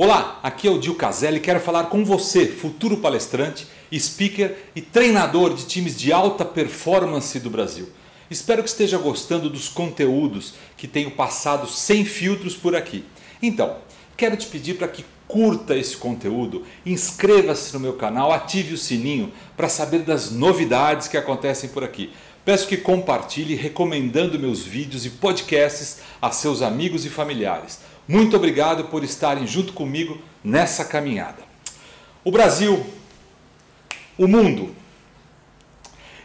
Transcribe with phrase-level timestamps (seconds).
[0.00, 4.80] Olá, aqui é o Dil Caselli e quero falar com você, futuro palestrante, speaker e
[4.80, 7.88] treinador de times de alta performance do Brasil.
[8.30, 13.04] Espero que esteja gostando dos conteúdos que tenho passado sem filtros por aqui.
[13.42, 13.78] Então,
[14.16, 19.32] quero te pedir para que curta esse conteúdo, inscreva-se no meu canal, ative o sininho
[19.56, 22.12] para saber das novidades que acontecem por aqui.
[22.44, 27.80] Peço que compartilhe recomendando meus vídeos e podcasts a seus amigos e familiares.
[28.08, 31.42] Muito obrigado por estarem junto comigo nessa caminhada.
[32.24, 32.86] O Brasil,
[34.16, 34.74] o mundo,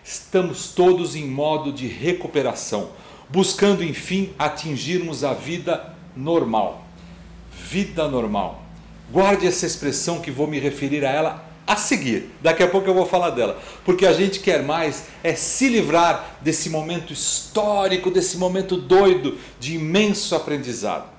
[0.02, 2.92] estamos todos em modo de recuperação,
[3.30, 6.86] buscando enfim atingirmos a vida normal.
[7.52, 8.64] Vida normal.
[9.12, 12.30] Guarde essa expressão que vou me referir a ela a seguir.
[12.42, 13.62] Daqui a pouco eu vou falar dela.
[13.84, 19.76] Porque a gente quer mais é se livrar desse momento histórico, desse momento doido de
[19.76, 21.12] imenso aprendizado.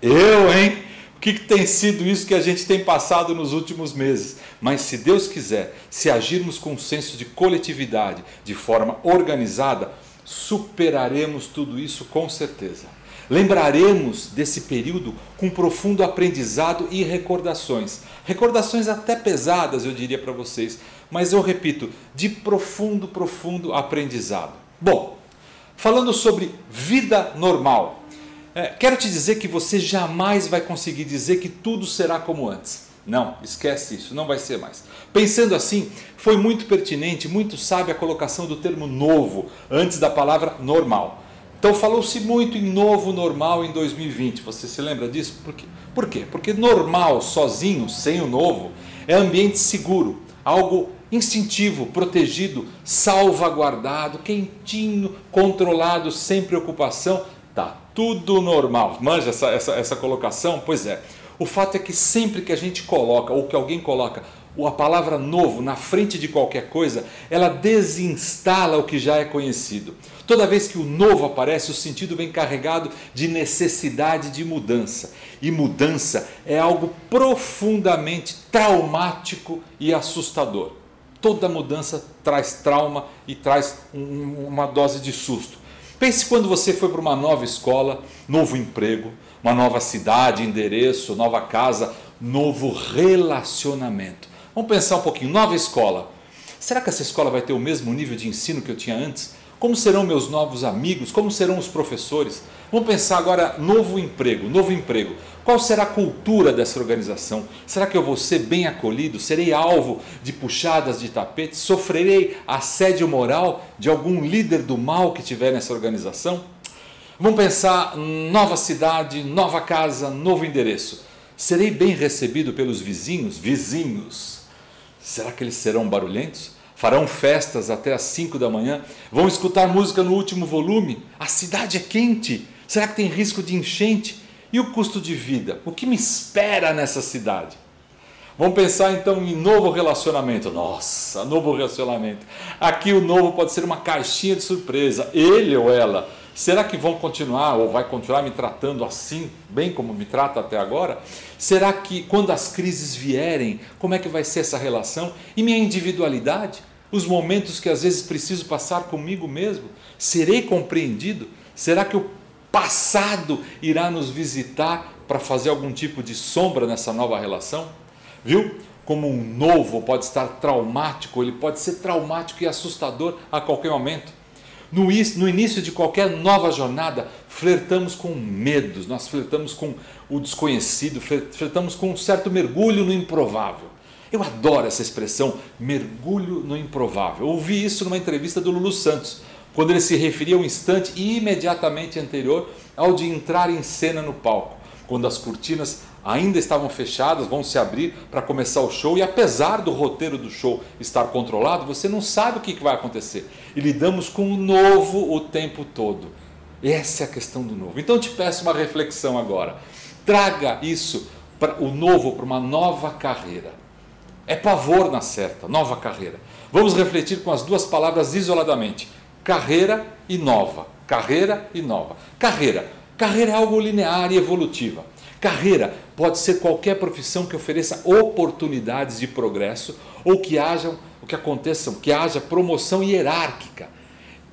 [0.00, 0.84] Eu, hein?
[1.16, 4.36] O que, que, tem sido isso que a gente tem passado nos últimos meses?
[4.60, 9.90] Mas se Deus quiser, se agirmos com um senso de coletividade, de forma organizada,
[10.24, 12.86] superaremos tudo isso com certeza.
[13.28, 18.02] Lembraremos desse período com profundo aprendizado e recordações.
[18.24, 20.78] Recordações até pesadas, eu diria para vocês,
[21.10, 24.52] mas eu repito, de profundo, profundo aprendizado.
[24.80, 25.18] Bom,
[25.76, 28.04] falando sobre vida normal,
[28.54, 32.88] é, quero te dizer que você jamais vai conseguir dizer que tudo será como antes.
[33.06, 34.84] Não, esquece isso, não vai ser mais.
[35.12, 40.56] Pensando assim, foi muito pertinente, muito sábia a colocação do termo novo antes da palavra
[40.60, 41.24] normal.
[41.58, 44.42] Então falou-se muito em novo normal em 2020.
[44.42, 45.40] Você se lembra disso?
[45.42, 45.64] Por quê?
[45.94, 46.24] Por quê?
[46.30, 48.72] Porque normal, sozinho, sem o novo,
[49.08, 57.24] é ambiente seguro, algo instintivo, protegido, salvaguardado, quentinho, controlado, sem preocupação.
[57.98, 58.98] Tudo normal.
[59.00, 60.62] Manja essa, essa, essa colocação?
[60.64, 61.02] Pois é.
[61.36, 64.22] O fato é que sempre que a gente coloca, ou que alguém coloca,
[64.64, 69.96] a palavra novo na frente de qualquer coisa, ela desinstala o que já é conhecido.
[70.28, 75.12] Toda vez que o novo aparece, o sentido vem carregado de necessidade de mudança.
[75.42, 80.70] E mudança é algo profundamente traumático e assustador.
[81.20, 85.66] Toda mudança traz trauma e traz um, uma dose de susto.
[85.98, 89.10] Pense quando você foi para uma nova escola, novo emprego,
[89.42, 94.28] uma nova cidade, endereço, nova casa, novo relacionamento.
[94.54, 96.08] Vamos pensar um pouquinho, nova escola.
[96.60, 99.34] Será que essa escola vai ter o mesmo nível de ensino que eu tinha antes?
[99.58, 101.10] Como serão meus novos amigos?
[101.10, 102.44] Como serão os professores?
[102.70, 105.16] Vamos pensar agora novo emprego, novo emprego.
[105.48, 107.48] Qual será a cultura dessa organização?
[107.66, 109.18] Será que eu vou ser bem acolhido?
[109.18, 111.56] Serei alvo de puxadas de tapete?
[111.56, 116.44] Sofrerei assédio moral de algum líder do mal que tiver nessa organização?
[117.18, 121.06] Vamos pensar nova cidade, nova casa, novo endereço.
[121.34, 123.38] Serei bem recebido pelos vizinhos?
[123.38, 124.40] Vizinhos.
[125.00, 126.50] Será que eles serão barulhentos?
[126.76, 128.82] Farão festas até às 5 da manhã?
[129.10, 131.02] Vão escutar música no último volume?
[131.18, 132.46] A cidade é quente?
[132.66, 134.27] Será que tem risco de enchente?
[134.52, 135.60] E o custo de vida?
[135.64, 137.56] O que me espera nessa cidade?
[138.38, 140.50] Vamos pensar então em novo relacionamento.
[140.50, 142.24] Nossa, novo relacionamento.
[142.60, 145.10] Aqui o novo pode ser uma caixinha de surpresa.
[145.12, 146.08] Ele ou ela.
[146.36, 150.56] Será que vão continuar ou vai continuar me tratando assim, bem como me trata até
[150.56, 151.00] agora?
[151.36, 155.12] Será que quando as crises vierem, como é que vai ser essa relação?
[155.36, 156.62] E minha individualidade?
[156.92, 159.64] Os momentos que às vezes preciso passar comigo mesmo?
[159.98, 161.26] Serei compreendido?
[161.56, 162.08] Será que o
[162.50, 167.68] passado irá nos visitar para fazer algum tipo de sombra nessa nova relação?
[168.24, 168.56] Viu?
[168.84, 174.12] Como um novo pode estar traumático, ele pode ser traumático e assustador a qualquer momento.
[174.70, 179.74] No, início de qualquer nova jornada, flertamos com medos, nós flertamos com
[180.10, 183.68] o desconhecido, flertamos com um certo mergulho no improvável.
[184.12, 187.26] Eu adoro essa expressão, mergulho no improvável.
[187.26, 189.22] Eu ouvi isso numa entrevista do Lulu Santos,
[189.58, 194.56] quando ele se referia ao instante imediatamente anterior ao de entrar em cena no palco,
[194.86, 199.56] quando as cortinas ainda estavam fechadas, vão se abrir para começar o show e apesar
[199.56, 203.28] do roteiro do show estar controlado, você não sabe o que vai acontecer.
[203.56, 206.06] E lidamos com o novo o tempo todo.
[206.62, 207.80] Essa é a questão do novo.
[207.80, 209.56] Então te peço uma reflexão agora.
[210.06, 213.52] Traga isso, para o novo, para uma nova carreira.
[214.24, 216.20] É pavor na certa, nova carreira.
[216.52, 218.96] Vamos refletir com as duas palavras isoladamente
[219.28, 220.66] carreira e nova.
[220.86, 221.98] Carreira e nova.
[222.18, 222.66] Carreira.
[222.96, 224.86] Carreira é algo linear e evolutiva.
[225.20, 231.14] Carreira pode ser qualquer profissão que ofereça oportunidades de progresso ou que haja, o que
[231.14, 233.68] aconteça, que haja promoção hierárquica.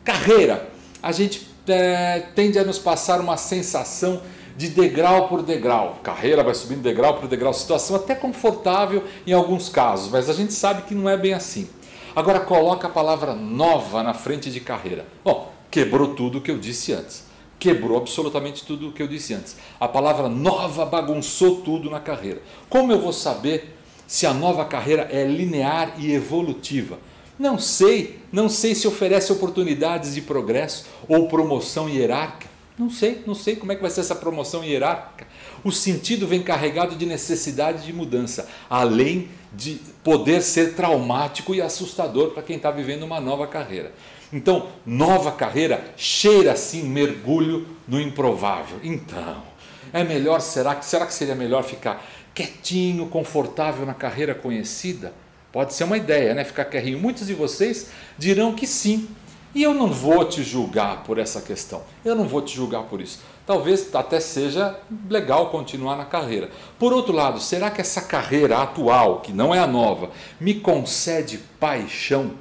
[0.01, 0.69] Carreira,
[1.03, 4.21] a gente é, tende a nos passar uma sensação
[4.55, 5.99] de degrau por degrau.
[6.01, 10.53] Carreira vai subindo degrau por degrau, situação até confortável em alguns casos, mas a gente
[10.53, 11.67] sabe que não é bem assim.
[12.15, 15.05] Agora coloca a palavra nova na frente de carreira.
[15.21, 17.25] Bom, quebrou tudo o que eu disse antes.
[17.59, 19.57] Quebrou absolutamente tudo o que eu disse antes.
[19.77, 22.41] A palavra nova bagunçou tudo na carreira.
[22.69, 23.75] Como eu vou saber
[24.07, 26.99] se a nova carreira é linear e evolutiva?
[27.37, 32.55] Não sei, não sei se oferece oportunidades de progresso ou promoção hierárquica.
[32.77, 35.27] Não sei, não sei como é que vai ser essa promoção hierárquica.
[35.65, 42.31] O sentido vem carregado de necessidade de mudança, além de poder ser traumático e assustador
[42.31, 43.91] para quem está vivendo uma nova carreira.
[44.33, 48.79] Então, nova carreira cheira assim mergulho no improvável.
[48.83, 49.43] Então,
[49.93, 55.13] é melhor, será que, será que seria melhor ficar quietinho, confortável na carreira conhecida?
[55.51, 56.43] Pode ser uma ideia, né?
[56.43, 56.99] Ficar querrinho.
[56.99, 57.87] Muitos de vocês
[58.17, 59.07] dirão que sim.
[59.55, 61.81] E eu não vou te julgar por essa questão.
[62.03, 63.21] Eu não vou te julgar por isso.
[63.47, 64.77] Talvez até seja
[65.09, 66.49] legal continuar na carreira.
[66.77, 70.11] Por outro lado, será que essa carreira atual, que não é a nova,
[70.41, 72.31] me concede paixão?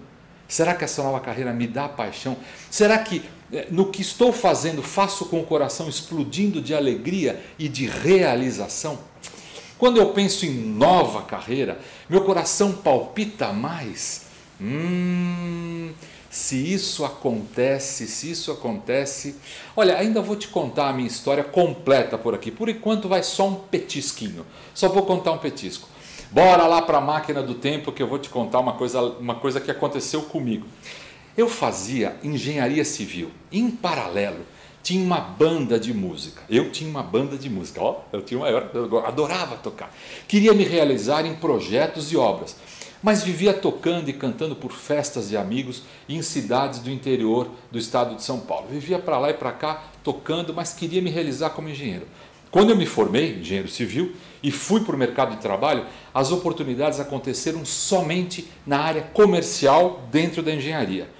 [0.49, 2.37] Será que essa nova carreira me dá paixão?
[2.69, 3.23] Será que
[3.53, 8.99] eh, no que estou fazendo faço com o coração explodindo de alegria e de realização?
[9.79, 11.79] Quando eu penso em nova carreira,
[12.09, 14.23] meu coração palpita mais.
[14.61, 15.93] Hum,
[16.35, 19.37] se isso acontece, se isso acontece.
[19.77, 22.51] Olha, ainda vou te contar a minha história completa por aqui.
[22.51, 24.45] Por enquanto vai só um petisquinho.
[24.75, 25.89] Só vou contar um petisco.
[26.33, 29.37] Bora lá para a máquina do tempo que eu vou te contar uma coisa, uma
[29.37, 30.67] coisa que aconteceu comigo.
[31.37, 33.31] Eu fazia engenharia civil.
[33.53, 34.45] Em paralelo,
[34.83, 36.43] tinha uma banda de música.
[36.51, 37.81] Eu tinha uma banda de música.
[37.81, 39.95] Ó, eu tinha uma, eu adorava tocar.
[40.27, 42.57] Queria me realizar em projetos e obras,
[43.05, 48.17] mas vivia tocando e cantando por festas de amigos em cidades do interior do estado
[48.17, 48.67] de São Paulo.
[48.71, 52.07] Vivia para lá e para cá tocando, mas queria me realizar como engenheiro.
[52.51, 55.85] Quando eu me formei, engenheiro civil, e fui para o mercado de trabalho,
[56.15, 61.11] as oportunidades aconteceram somente na área comercial dentro da engenharia.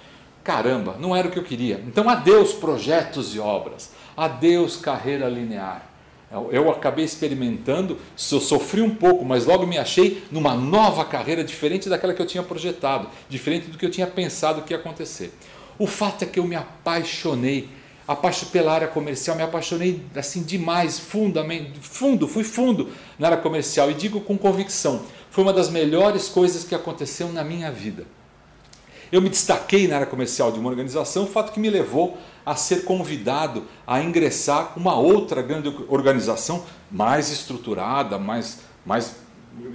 [0.43, 1.83] Caramba, não era o que eu queria.
[1.85, 5.94] Então, adeus projetos e obras, adeus carreira linear.
[6.51, 12.13] Eu acabei experimentando, sofri um pouco, mas logo me achei numa nova carreira diferente daquela
[12.13, 15.31] que eu tinha projetado, diferente do que eu tinha pensado que ia acontecer.
[15.77, 17.69] O fato é que eu me apaixonei,
[18.07, 22.89] apaixonei pela área comercial, me apaixonei assim demais, fundamente, fundo, fui fundo
[23.19, 27.43] na área comercial e digo com convicção, foi uma das melhores coisas que aconteceu na
[27.43, 28.05] minha vida.
[29.11, 32.83] Eu me destaquei na área comercial de uma organização, fato que me levou a ser
[32.83, 39.15] convidado a ingressar uma outra grande organização mais estruturada, mais, mais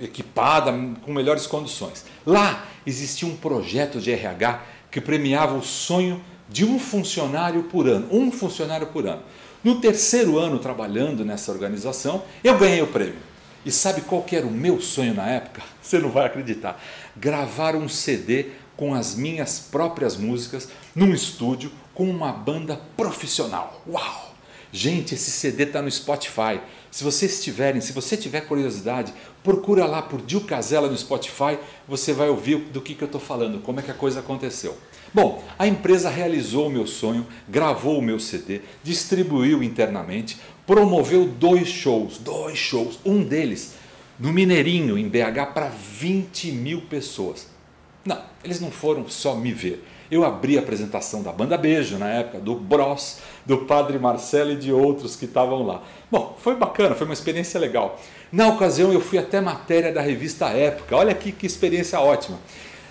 [0.00, 0.72] equipada,
[1.02, 2.04] com melhores condições.
[2.24, 8.08] Lá existia um projeto de RH que premiava o sonho de um funcionário por ano,
[8.10, 9.22] um funcionário por ano.
[9.62, 13.30] No terceiro ano trabalhando nessa organização, eu ganhei o prêmio.
[13.64, 15.62] E sabe qual que era o meu sonho na época?
[15.82, 16.80] Você não vai acreditar.
[17.16, 18.46] Gravar um CD
[18.80, 23.82] com as minhas próprias músicas num estúdio com uma banda profissional.
[23.86, 24.34] Uau!
[24.72, 26.58] Gente, esse CD está no Spotify.
[26.90, 29.12] Se vocês tiverem, se você tiver curiosidade,
[29.44, 33.20] procura lá por Dil Casella no Spotify, você vai ouvir do que, que eu estou
[33.20, 34.74] falando, como é que a coisa aconteceu.
[35.12, 41.68] Bom, a empresa realizou o meu sonho, gravou o meu CD, distribuiu internamente, promoveu dois
[41.68, 43.74] shows, dois shows, um deles
[44.18, 47.59] no Mineirinho, em BH, para 20 mil pessoas.
[48.04, 49.84] Não, eles não foram só me ver.
[50.10, 54.56] Eu abri a apresentação da Banda Beijo na época, do Bros, do Padre Marcelo e
[54.56, 55.82] de outros que estavam lá.
[56.10, 58.00] Bom, foi bacana, foi uma experiência legal.
[58.32, 62.38] Na ocasião eu fui até matéria da revista Época, olha aqui que experiência ótima.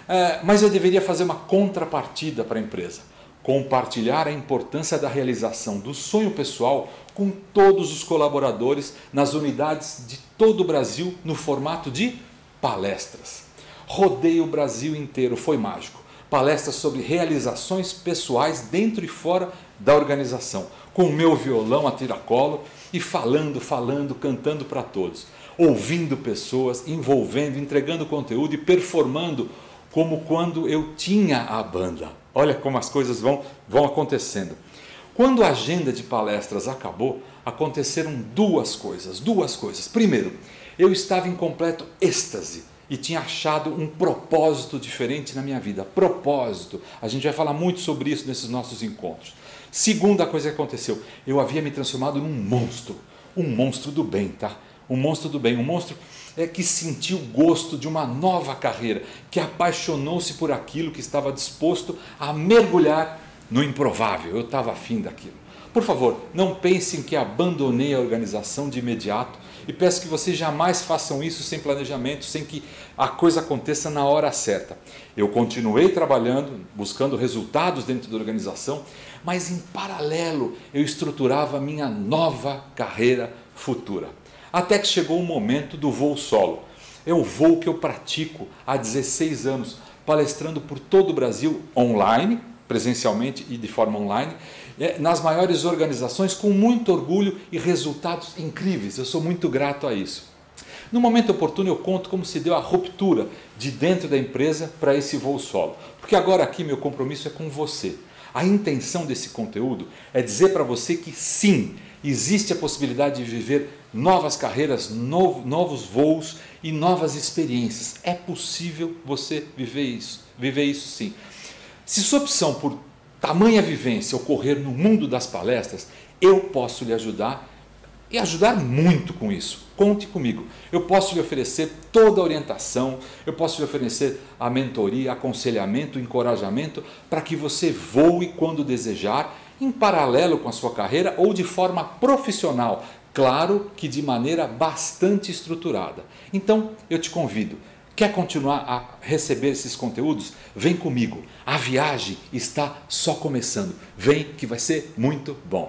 [0.08, 3.02] É, mas eu deveria fazer uma contrapartida para a empresa.
[3.44, 10.18] Compartilhar a importância da realização do sonho pessoal com todos os colaboradores nas unidades de
[10.38, 12.18] todo o Brasil no formato de
[12.62, 13.49] palestras.
[13.92, 16.00] Rodei o Brasil inteiro, foi mágico.
[16.30, 22.62] Palestras sobre realizações pessoais dentro e fora da organização, com o meu violão a tiracolo
[22.94, 25.26] e falando, falando, cantando para todos,
[25.58, 29.50] ouvindo pessoas, envolvendo, entregando conteúdo e performando
[29.92, 32.10] como quando eu tinha a banda.
[32.32, 34.56] Olha como as coisas vão, vão acontecendo.
[35.16, 39.88] Quando a agenda de palestras acabou, aconteceram duas coisas, duas coisas.
[39.88, 40.34] Primeiro,
[40.78, 45.84] eu estava em completo êxtase e tinha achado um propósito diferente na minha vida.
[45.84, 46.82] Propósito.
[47.02, 49.34] A gente vai falar muito sobre isso nesses nossos encontros.
[49.72, 52.96] Segunda coisa que aconteceu, eu havia me transformado num monstro,
[53.38, 54.58] um monstro do bem, tá?
[54.90, 55.96] Um monstro do bem, um monstro
[56.36, 61.32] é que sentiu o gosto de uma nova carreira, que apaixonou-se por aquilo que estava
[61.32, 63.20] disposto a mergulhar
[63.52, 64.36] no improvável.
[64.36, 65.34] Eu estava afim daquilo.
[65.72, 70.82] Por favor, não pensem que abandonei a organização de imediato e peço que vocês jamais
[70.82, 72.64] façam isso sem planejamento, sem que
[72.98, 74.76] a coisa aconteça na hora certa.
[75.16, 78.84] Eu continuei trabalhando, buscando resultados dentro da organização,
[79.24, 84.10] mas em paralelo eu estruturava minha nova carreira futura.
[84.52, 86.64] Até que chegou o momento do voo solo.
[87.06, 92.42] É o voo que eu pratico há 16 anos, palestrando por todo o Brasil online,
[92.70, 94.32] presencialmente e de forma online,
[94.80, 98.98] é, nas maiores organizações com muito orgulho e resultados incríveis.
[98.98, 100.30] Eu sou muito grato a isso.
[100.92, 104.96] No momento oportuno eu conto como se deu a ruptura de dentro da empresa para
[104.96, 105.76] esse voo solo.
[106.00, 107.96] Porque agora aqui meu compromisso é com você.
[108.34, 113.70] A intenção desse conteúdo é dizer para você que sim, existe a possibilidade de viver
[113.92, 117.96] novas carreiras, novo, novos voos e novas experiências.
[118.04, 121.14] É possível você viver isso, viver isso sim.
[121.90, 122.78] Se sua opção por
[123.20, 125.88] tamanha vivência ocorrer no mundo das palestras,
[126.22, 127.50] eu posso lhe ajudar
[128.12, 129.66] e ajudar muito com isso.
[129.76, 130.46] Conte comigo.
[130.72, 136.84] Eu posso lhe oferecer toda a orientação, eu posso lhe oferecer a mentoria, aconselhamento, encorajamento
[137.10, 141.84] para que você voe quando desejar, em paralelo com a sua carreira ou de forma
[141.84, 146.06] profissional, claro que de maneira bastante estruturada.
[146.32, 147.58] Então, eu te convido,
[148.00, 150.32] Quer continuar a receber esses conteúdos?
[150.56, 151.22] Vem comigo.
[151.46, 153.76] A viagem está só começando.
[153.98, 155.68] Vem que vai ser muito bom.